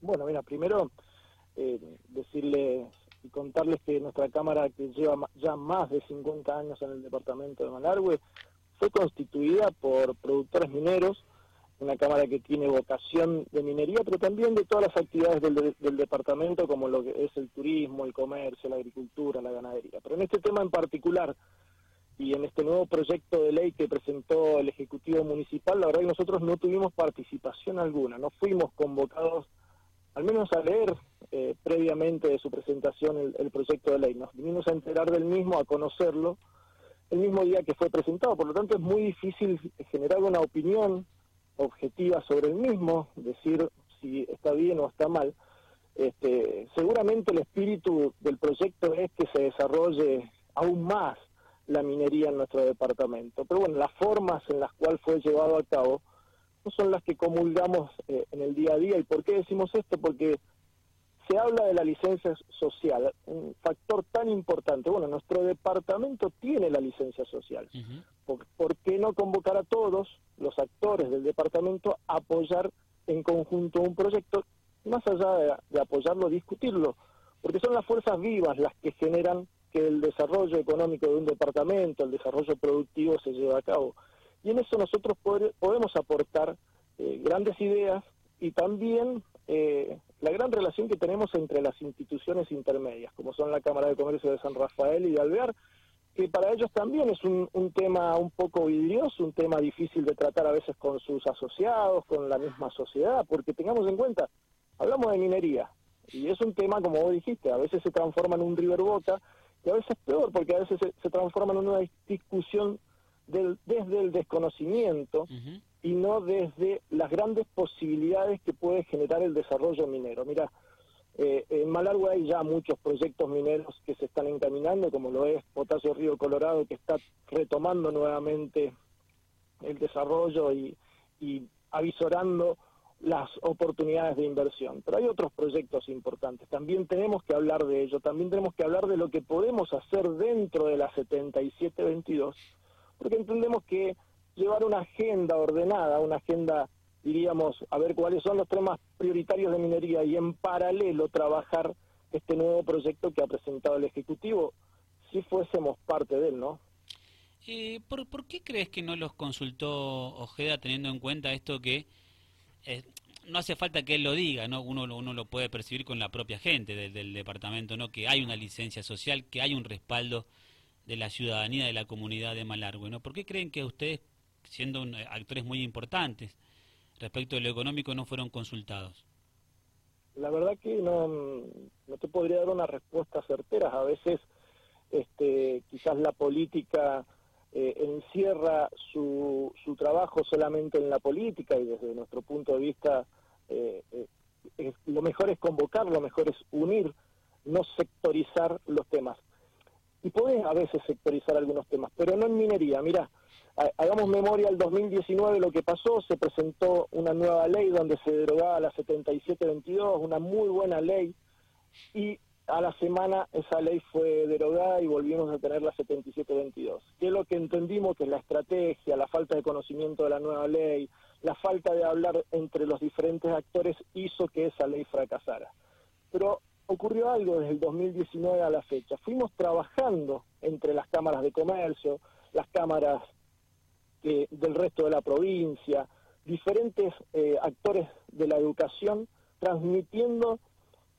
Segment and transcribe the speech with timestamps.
[0.00, 0.90] Bueno, mira, primero
[1.56, 2.86] eh, decirles
[3.24, 7.64] y contarles que nuestra Cámara, que lleva ya más de 50 años en el departamento
[7.64, 8.20] de Malargüe,
[8.76, 11.24] fue constituida por productores mineros,
[11.80, 15.96] una Cámara que tiene vocación de minería, pero también de todas las actividades del, del
[15.96, 19.98] departamento, como lo que es el turismo, el comercio, la agricultura, la ganadería.
[20.00, 21.36] Pero en este tema en particular,
[22.18, 26.06] y en este nuevo proyecto de ley que presentó el Ejecutivo Municipal, la verdad que
[26.08, 29.46] nosotros no tuvimos participación alguna, no fuimos convocados
[30.14, 30.94] al menos a leer
[31.30, 34.14] eh, previamente de su presentación el, proyecto de ley.
[34.14, 36.38] Nos vinimos a enterar del mismo, a conocerlo,
[37.10, 38.36] el mismo día que fue presentado.
[38.36, 41.06] Por lo tanto, es muy difícil generar una opinión
[41.56, 43.68] objetiva sobre el mismo, decir
[44.00, 45.34] si está bien o está mal.
[45.94, 51.18] Este, seguramente el espíritu del proyecto es que se desarrolle aún más
[51.66, 53.44] la minería en nuestro departamento.
[53.44, 56.00] Pero bueno, las formas en las cuales fue llevado a cabo
[56.76, 58.98] son las que comulgamos eh, en el día a día.
[58.98, 59.98] ¿Y por qué decimos esto?
[59.98, 60.38] Porque
[61.28, 64.88] se habla de la licencia social, un factor tan importante.
[64.88, 67.68] Bueno, nuestro departamento tiene la licencia social.
[68.24, 72.70] ¿Por, qué no convocar a todos los actores del departamento a apoyar
[73.06, 74.44] en conjunto un proyecto,
[74.84, 76.96] más allá de apoyarlo, discutirlo?
[77.42, 82.04] Porque son las fuerzas vivas las que generan que el desarrollo económico de un departamento,
[82.04, 83.94] el desarrollo productivo se lleve a cabo
[84.42, 85.16] y en eso nosotros
[85.58, 86.56] podemos aportar
[86.98, 88.04] eh, grandes ideas
[88.40, 93.60] y también eh, la gran relación que tenemos entre las instituciones intermedias, como son la
[93.60, 95.54] Cámara de Comercio de San Rafael y de Alvear,
[96.14, 100.46] que para ellos también es un, tema un poco vidrioso, un tema difícil de tratar
[100.48, 104.28] a veces con sus asociados, con la misma sociedad, porque tengamos en cuenta,
[104.78, 105.70] hablamos de minería,
[106.08, 109.20] y es un tema, como vos dijiste, a veces se transforma en un river boca,
[109.64, 112.80] y a veces peor, porque a veces se, se transforma en una discusión
[113.28, 115.26] desde el desconocimiento
[115.82, 120.24] y no desde las grandes posibilidades que puede generar el desarrollo minero.
[120.24, 120.50] Mira,
[121.16, 125.44] eh, en Malargüe hay ya muchos proyectos mineros que se están encaminando, como lo es
[125.52, 126.96] Potasio Río Colorado, que está
[127.28, 128.72] retomando nuevamente
[129.62, 130.76] el desarrollo y,
[131.20, 132.56] y avisorando
[133.00, 134.82] las oportunidades de inversión.
[134.84, 136.48] Pero hay otros proyectos importantes.
[136.48, 138.00] También tenemos que hablar de ello.
[138.00, 142.34] También tenemos que hablar de lo que podemos hacer dentro de la 7722
[142.98, 143.96] porque entendemos que
[144.34, 146.68] llevar una agenda ordenada, una agenda,
[147.02, 151.74] diríamos, a ver cuáles son los temas prioritarios de minería y en paralelo trabajar
[152.12, 154.52] este nuevo proyecto que ha presentado el Ejecutivo,
[155.10, 156.58] si fuésemos parte de él, ¿no?
[157.46, 159.70] Eh, ¿por, ¿por, qué crees que no los consultó
[160.16, 161.86] Ojeda teniendo en cuenta esto que
[162.66, 162.82] eh,
[163.26, 164.60] no hace falta que él lo diga, ¿no?
[164.60, 167.90] Uno, uno lo puede percibir con la propia gente del, del, departamento, ¿no?
[167.90, 170.26] Que hay una licencia social, que hay un respaldo
[170.88, 172.88] de la ciudadanía de la comunidad de Malargüe.
[172.88, 173.00] ¿no?
[173.00, 174.00] ¿Por qué creen que ustedes,
[174.44, 176.34] siendo actores muy importantes
[176.98, 179.04] respecto de lo económico, no fueron consultados?
[180.16, 183.68] La verdad que no, no te podría dar una respuesta certera.
[183.68, 184.18] A veces
[184.90, 187.04] este, quizás la política
[187.52, 193.06] eh, encierra su, su trabajo solamente en la política y desde nuestro punto de vista
[193.50, 193.82] eh,
[194.56, 196.94] eh, lo mejor es convocar, lo mejor es unir,
[197.44, 199.18] no sectorizar los temas
[200.02, 202.80] y podés a veces sectorizar algunos temas, pero no en minería.
[202.82, 203.10] Mira,
[203.76, 208.60] hagamos memoria al 2019 lo que pasó, se presentó una nueva ley donde se derogaba
[208.60, 211.14] la 7722, una muy buena ley,
[211.94, 216.82] y a la semana esa ley fue derogada y volvimos a tener la 7722.
[216.98, 220.48] ¿Qué es lo que entendimos que la estrategia, la falta de conocimiento de la nueva
[220.48, 220.88] ley,
[221.22, 225.50] la falta de hablar entre los diferentes actores hizo que esa ley fracasara.
[226.10, 228.96] Pero ocurrió algo desde el 2019 a la fecha.
[228.98, 231.98] Fuimos trabajando entre las cámaras de comercio,
[232.32, 233.02] las cámaras
[234.02, 235.86] del resto de la provincia,
[236.24, 239.08] diferentes eh, actores de la educación,
[239.38, 240.38] transmitiendo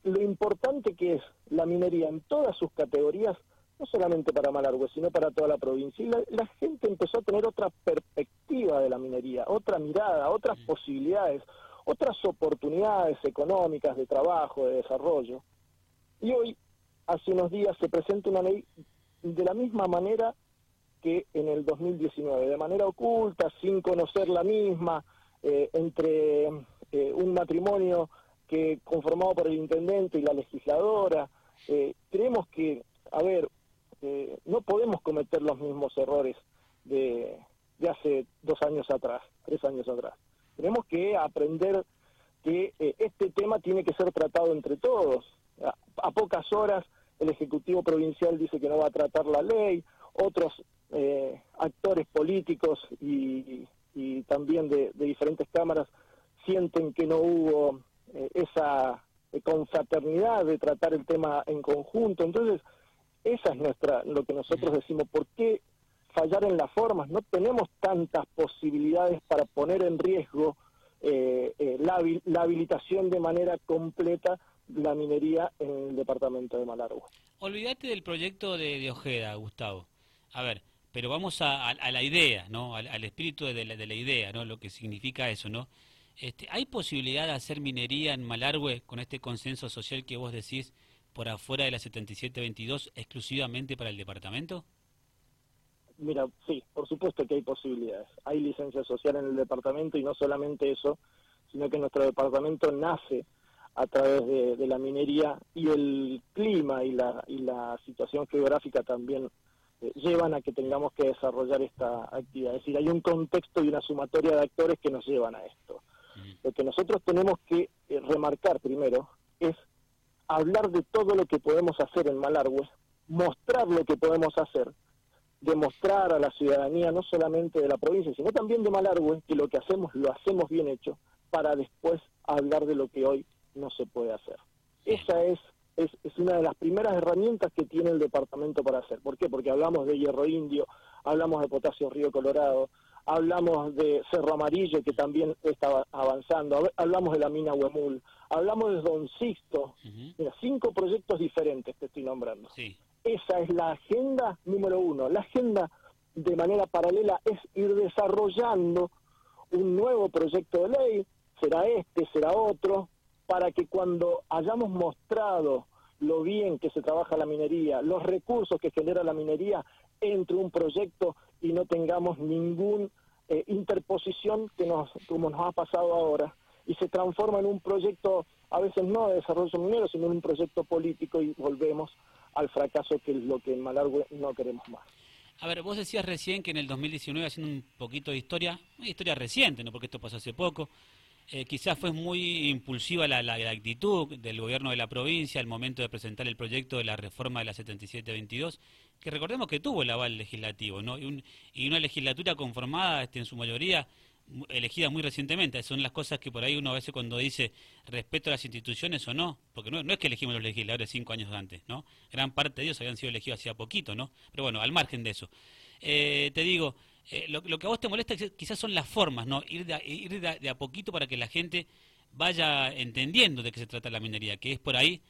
[0.02, 3.36] lo importante que es la minería en todas sus categorías,
[3.78, 6.04] no solamente para Malargüe, sino para toda la provincia.
[6.04, 11.42] Y la, gente empezó a tener otra perspectiva de la minería, otra mirada, otras posibilidades,
[11.84, 15.42] otras oportunidades económicas de trabajo, de desarrollo.
[16.20, 16.56] Y hoy,
[17.06, 18.64] hace unos días, se presenta una ley
[19.22, 20.34] de la misma manera
[21.02, 25.02] que en el 2019, de manera oculta, sin conocer la misma,
[25.42, 26.48] eh, entre
[26.92, 28.10] eh, un matrimonio
[28.46, 31.30] que conformado por el intendente y la legisladora.
[31.68, 33.48] Eh, creemos que, a ver,
[34.46, 36.34] no podemos cometer los mismos errores
[36.84, 37.36] de,
[37.78, 40.14] de hace dos años atrás, tres años atrás.
[40.56, 41.84] Tenemos que aprender
[42.42, 45.26] que este tema tiene que ser tratado entre todos,
[46.02, 46.84] a, pocas horas
[47.18, 50.52] el Ejecutivo Provincial dice que no va a tratar la ley, otros
[50.92, 53.66] eh, actores políticos y,
[54.26, 55.86] también de, diferentes cámaras
[56.46, 57.80] sienten que no hubo
[58.14, 59.02] eh, esa
[59.32, 62.24] eh, confraternidad de tratar el tema en conjunto.
[62.24, 62.62] Entonces,
[63.24, 65.60] esa es nuestra, lo que nosotros decimos, ¿por qué
[66.14, 67.10] fallar en las formas?
[67.10, 70.56] No tenemos tantas posibilidades para poner en riesgo
[71.02, 74.38] eh, la, la, habilitación de manera completa
[74.76, 77.02] la minería en el departamento de Malargüe.
[77.38, 79.86] Olvídate del proyecto de, Ojeda, Gustavo.
[80.32, 80.62] A ver,
[80.92, 82.76] pero vamos a, la idea, ¿no?
[82.76, 84.44] Al, espíritu de la, de la, idea, ¿no?
[84.44, 85.68] Lo que significa eso, ¿no?
[86.16, 90.74] Este, ¿Hay posibilidad de hacer minería en Malargüe con este consenso social que vos decís
[91.12, 94.64] por afuera de la 7722 exclusivamente para el departamento?
[95.98, 98.08] Mira, sí, por supuesto que hay posibilidades.
[98.24, 100.98] Hay licencia social en el departamento y no solamente eso,
[101.52, 103.24] sino que nuestro departamento nace
[103.74, 104.26] a través
[104.58, 109.30] de, la minería y el clima y la, y la situación geográfica también
[109.80, 112.56] eh, llevan a que tengamos que desarrollar esta actividad.
[112.56, 115.82] Es decir, hay un contexto y una sumatoria de actores que nos llevan a esto.
[116.42, 119.08] Lo que nosotros tenemos que eh, remarcar primero
[119.38, 119.56] es
[120.28, 122.68] hablar de todo lo que podemos hacer en Malargüe,
[123.08, 124.70] mostrar lo que podemos hacer,
[125.40, 129.48] demostrar a la ciudadanía, no solamente de la provincia, sino también de Malargüe, que lo
[129.48, 130.98] que hacemos lo hacemos bien hecho,
[131.30, 133.24] para después hablar de lo que hoy
[133.54, 134.36] no se puede hacer.
[134.84, 135.38] Esa es,
[135.76, 139.00] es, es, una de las primeras herramientas que tiene el departamento para hacer.
[139.00, 139.28] ¿Por qué?
[139.28, 140.66] Porque hablamos de hierro indio,
[141.04, 142.70] hablamos de potasio río Colorado,
[143.06, 148.82] hablamos de Cerro Amarillo, que también está avanzando, hablamos de la mina Huemul, hablamos de
[148.82, 149.74] Don Sixto,
[150.16, 152.48] mira, cinco proyectos diferentes que estoy nombrando.
[152.50, 152.76] Sí.
[153.02, 155.08] Esa es la agenda número uno.
[155.08, 155.70] La agenda
[156.14, 158.90] de manera paralela es ir desarrollando
[159.52, 161.06] un nuevo proyecto de ley,
[161.40, 162.88] será este, será otro,
[163.30, 165.66] para que cuando hayamos mostrado
[166.00, 169.64] lo bien que se trabaja la minería, los recursos que genera la minería,
[170.00, 172.90] entre un proyecto y no tengamos ningún
[173.28, 176.34] eh, interposición que nos, como nos ha pasado ahora,
[176.66, 180.20] y se transforma en un proyecto, a veces no de desarrollo minero, sino en un
[180.20, 181.92] proyecto político y volvemos
[182.34, 184.82] al fracaso que es lo que en Malargüe no queremos más.
[185.38, 188.88] A ver, vos decías recién que en el 2019, haciendo un poquito de historia, una
[188.88, 189.70] historia reciente, ¿no?
[189.70, 190.68] porque esto pasó hace poco,
[191.32, 193.18] eh, quizás fue muy impulsiva la,
[193.50, 197.40] actitud del gobierno de la provincia al momento de presentar el proyecto de la reforma
[197.40, 198.58] de la 7722,
[199.00, 200.98] que recordemos que tuvo el aval legislativo, ¿no?
[200.98, 201.24] Y,
[201.54, 203.86] y una legislatura conformada este, en su mayoría
[204.48, 205.62] elegida muy recientemente.
[205.62, 207.52] Son las cosas que por ahí uno a veces cuando dice
[207.86, 211.12] respeto a las instituciones o no, porque no, no es que elegimos los legisladores cinco
[211.12, 211.84] años antes, ¿no?
[212.12, 214.10] Gran parte de ellos habían sido elegidos hacía poquito, ¿no?
[214.32, 215.30] Pero bueno, al margen de eso.
[215.80, 216.76] Eh, te digo,
[217.10, 219.42] eh, lo, que a vos te molesta quizás son las formas, ¿no?
[219.48, 221.66] Ir, de, ir de, a poquito para que la gente
[222.12, 225.02] vaya entendiendo de qué se trata la minería, que es por ahí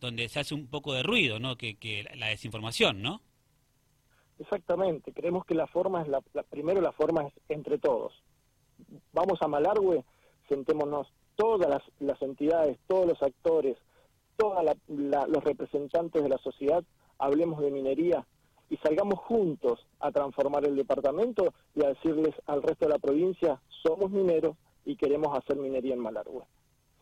[0.00, 1.56] donde se hace un poco de ruido, ¿no?
[1.56, 3.20] Que, que la desinformación, ¿no?
[4.38, 6.20] Exactamente, creemos que la forma es la
[6.50, 8.12] primero la forma es entre todos
[9.12, 10.04] vamos a Malargüe,
[10.48, 13.76] sentémonos todas las, las entidades, todos los actores,
[14.36, 16.84] todos los representantes de la sociedad,
[17.18, 18.26] hablemos de minería
[18.68, 23.60] y salgamos juntos a transformar el departamento y a decirles al resto de la provincia,
[23.82, 26.44] somos mineros y queremos hacer minería en Malargüe.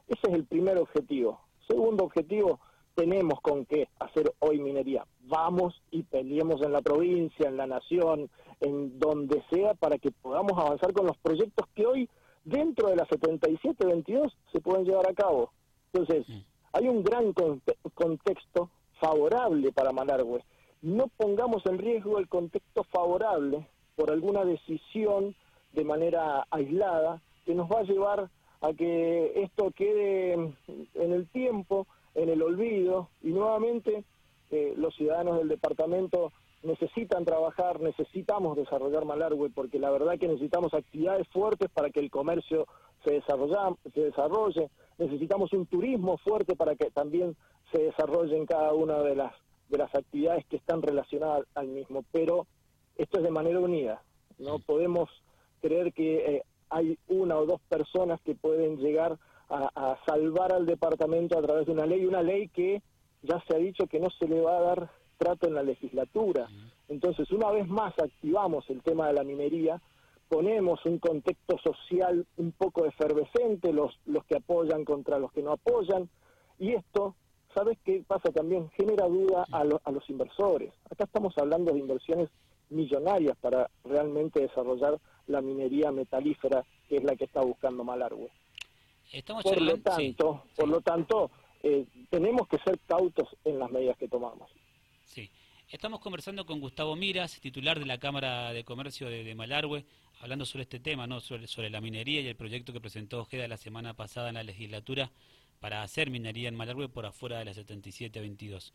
[0.09, 1.41] Ese es el primer objetivo.
[1.67, 2.61] Segundo objetivo,
[2.95, 5.07] tenemos con qué hacer hoy minería.
[5.23, 8.31] Vamos y peleemos en la provincia, en la nación,
[8.61, 12.09] en donde sea, para que podamos avanzar con los proyectos que hoy,
[12.45, 15.53] dentro de la 77-22, se pueden llevar a cabo.
[15.93, 16.27] Entonces,
[16.73, 17.33] hay un gran
[17.95, 20.45] contexto favorable para Malargüe.
[20.85, 25.35] No pongamos en riesgo el contexto favorable por alguna decisión
[25.73, 28.29] de manera aislada que nos va a llevar
[28.61, 33.09] a que esto quede en el tiempo en el olvido.
[33.23, 34.05] Y nuevamente
[34.51, 40.75] eh, los ciudadanos del departamento necesitan trabajar, necesitamos desarrollar Malargüe porque la verdad que necesitamos
[40.75, 42.67] actividades fuertes para que el comercio
[43.07, 47.35] se, se desarrolle, necesitamos un turismo fuerte para que también
[47.73, 49.33] se desarrolle en cada una de las,
[49.69, 52.47] de las actividades que están relacionadas al mismo, pero
[52.97, 54.03] esto es de manera unida,
[54.39, 55.09] no podemos
[55.61, 59.19] creer que eh, hay una o dos personas que pueden llegar
[59.49, 62.83] a, salvar al departamento a través de una ley, una ley que
[63.23, 66.49] ya se ha dicho que no se le va a dar trato en la legislatura.
[66.89, 69.81] Entonces, una vez más activamos el tema de la minería,
[70.29, 75.53] ponemos un contexto social un poco efervescente, los, los que apoyan contra los que no
[75.53, 76.09] apoyan,
[76.59, 77.15] y esto,
[77.55, 78.71] ¿sabes qué pasa también?
[78.71, 80.73] Genera duda a, a los inversores.
[80.91, 82.29] Acá estamos hablando de inversiones
[82.71, 88.31] millonarias para realmente desarrollar la minería metalífera, que es la que está buscando Malargüe
[89.43, 91.31] por lo tanto, por lo tanto,
[91.63, 94.51] eh, tenemos que ser cautos en las medidas que tomamos.
[95.05, 95.31] Sí.
[95.69, 99.85] Estamos conversando con Gustavo Miras, titular de la Cámara de Comercio de, de Malargüe,
[100.21, 103.49] hablando sobre este tema, no sobre, sobre la minería y el proyecto que presentó Ojeda
[103.49, 105.11] la semana pasada en la legislatura
[105.65, 108.75] para hacer minería en Malargüe por afuera de la 77 a 22.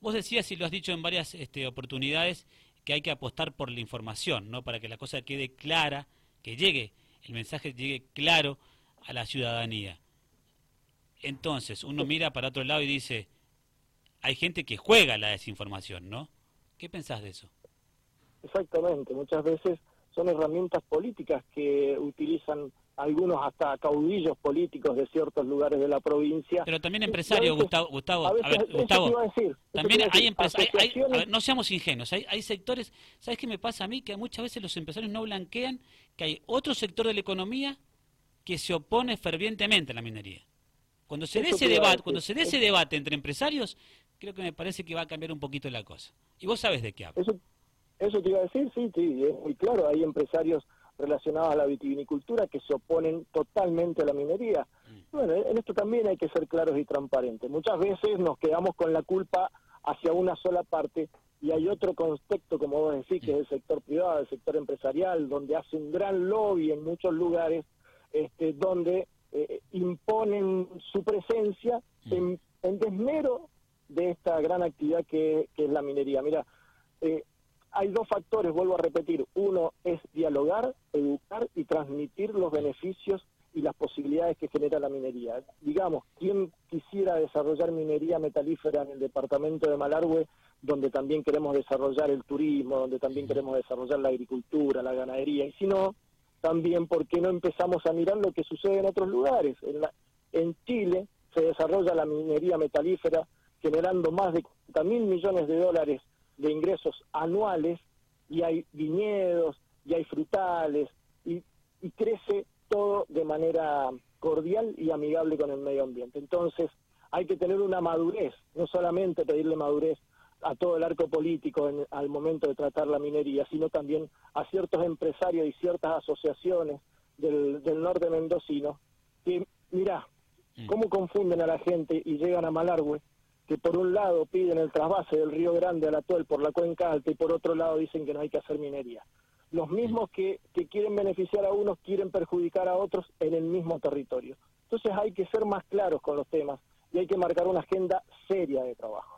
[0.00, 2.46] Vos decías, y lo has dicho en varias este, oportunidades,
[2.86, 4.62] que hay que apostar por la información, ¿no?
[4.62, 6.06] Para que la cosa quede clara,
[6.42, 6.94] que llegue,
[7.24, 8.56] el mensaje llegue claro
[9.04, 10.00] a la ciudadanía.
[11.20, 13.28] Entonces, uno mira para otro lado y dice,
[14.22, 16.30] hay gente que juega la desinformación, ¿no?
[16.78, 17.50] ¿Qué pensás de eso?
[18.42, 19.78] Exactamente, muchas veces
[20.14, 26.62] son herramientas políticas que utilizan algunos hasta caudillos políticos de ciertos lugares de la provincia.
[26.64, 29.32] Pero también empresarios, Gustavo, Gustavo, a, ver, Gustavo
[29.70, 34.00] también hay empresarios, no seamos ingenuos, hay, hay sectores, ¿sabes qué me pasa a mí?
[34.00, 35.80] Que muchas veces los empresarios no blanquean
[36.16, 37.78] que hay otro sector de la economía
[38.44, 40.42] que se opone fervientemente a la minería.
[41.06, 43.76] Cuando se dé ese debate, cuando se dé ese debate entre empresarios,
[44.18, 46.14] creo que me parece que va a cambiar un poquito la cosa.
[46.38, 47.20] Y vos sabes de qué hablo.
[47.20, 47.38] Eso,
[47.98, 50.66] eso te iba a decir, sí, sí, es muy claro, hay empresarios
[50.98, 54.66] relacionados a la vitivinicultura que se oponen totalmente a la minería.
[54.88, 55.16] Mm.
[55.16, 57.50] Bueno, en esto también hay que ser claros y transparentes.
[57.50, 59.50] Muchas veces nos quedamos con la culpa
[59.84, 61.08] hacia una sola parte
[61.40, 65.28] y hay otro contexto, como vos decís, que es el sector privado, el sector empresarial,
[65.28, 67.64] donde hace un gran lobby en muchos lugares,
[68.12, 72.12] este, donde eh, imponen su presencia mm.
[72.12, 73.48] en, en, desmero
[73.88, 76.22] de esta gran actividad que, que es la minería.
[76.22, 76.46] Mira,
[77.02, 77.24] eh,
[77.76, 79.26] hay dos factores, vuelvo a repetir.
[79.34, 85.42] Uno es dialogar, educar y transmitir los beneficios y las posibilidades que genera la minería.
[85.60, 90.26] Digamos, quien quisiera desarrollar minería metalífera en el departamento de Malargüe,
[90.62, 95.52] donde también queremos desarrollar el turismo, donde también queremos desarrollar la agricultura, la ganadería, y
[95.52, 95.94] si no,
[96.40, 99.56] también por qué no empezamos a mirar lo que sucede en otros lugares.
[99.62, 99.82] En,
[100.32, 103.26] en Chile se desarrolla la minería metalífera
[103.60, 106.00] generando más de 40 mil millones de dólares
[106.36, 107.80] de ingresos anuales
[108.28, 110.88] y hay viñedos y hay frutales
[111.24, 111.42] y,
[111.94, 113.88] crece todo de manera
[114.18, 116.18] cordial y amigable con el medio ambiente.
[116.18, 116.68] Entonces
[117.12, 119.96] hay que tener una madurez, no solamente pedirle madurez
[120.42, 124.44] a todo el arco político en, al momento de tratar la minería, sino también a
[124.46, 126.80] ciertos empresarios y ciertas asociaciones
[127.18, 128.80] del, del norte mendocino
[129.24, 130.08] que, mirá,
[130.56, 130.66] mm.
[130.66, 133.00] cómo confunden a la gente y llegan a Malargüe
[133.46, 136.90] que por un lado piden el trasvase del Río Grande al Atuel por la cuenca
[136.90, 139.04] alta y por otro lado dicen que no hay que hacer minería.
[139.52, 143.78] Los mismos que, que quieren beneficiar a unos quieren perjudicar a otros en el mismo
[143.78, 144.36] territorio.
[144.64, 146.58] Entonces hay que ser más claros con los temas
[146.92, 149.15] y hay que marcar una agenda seria de trabajo.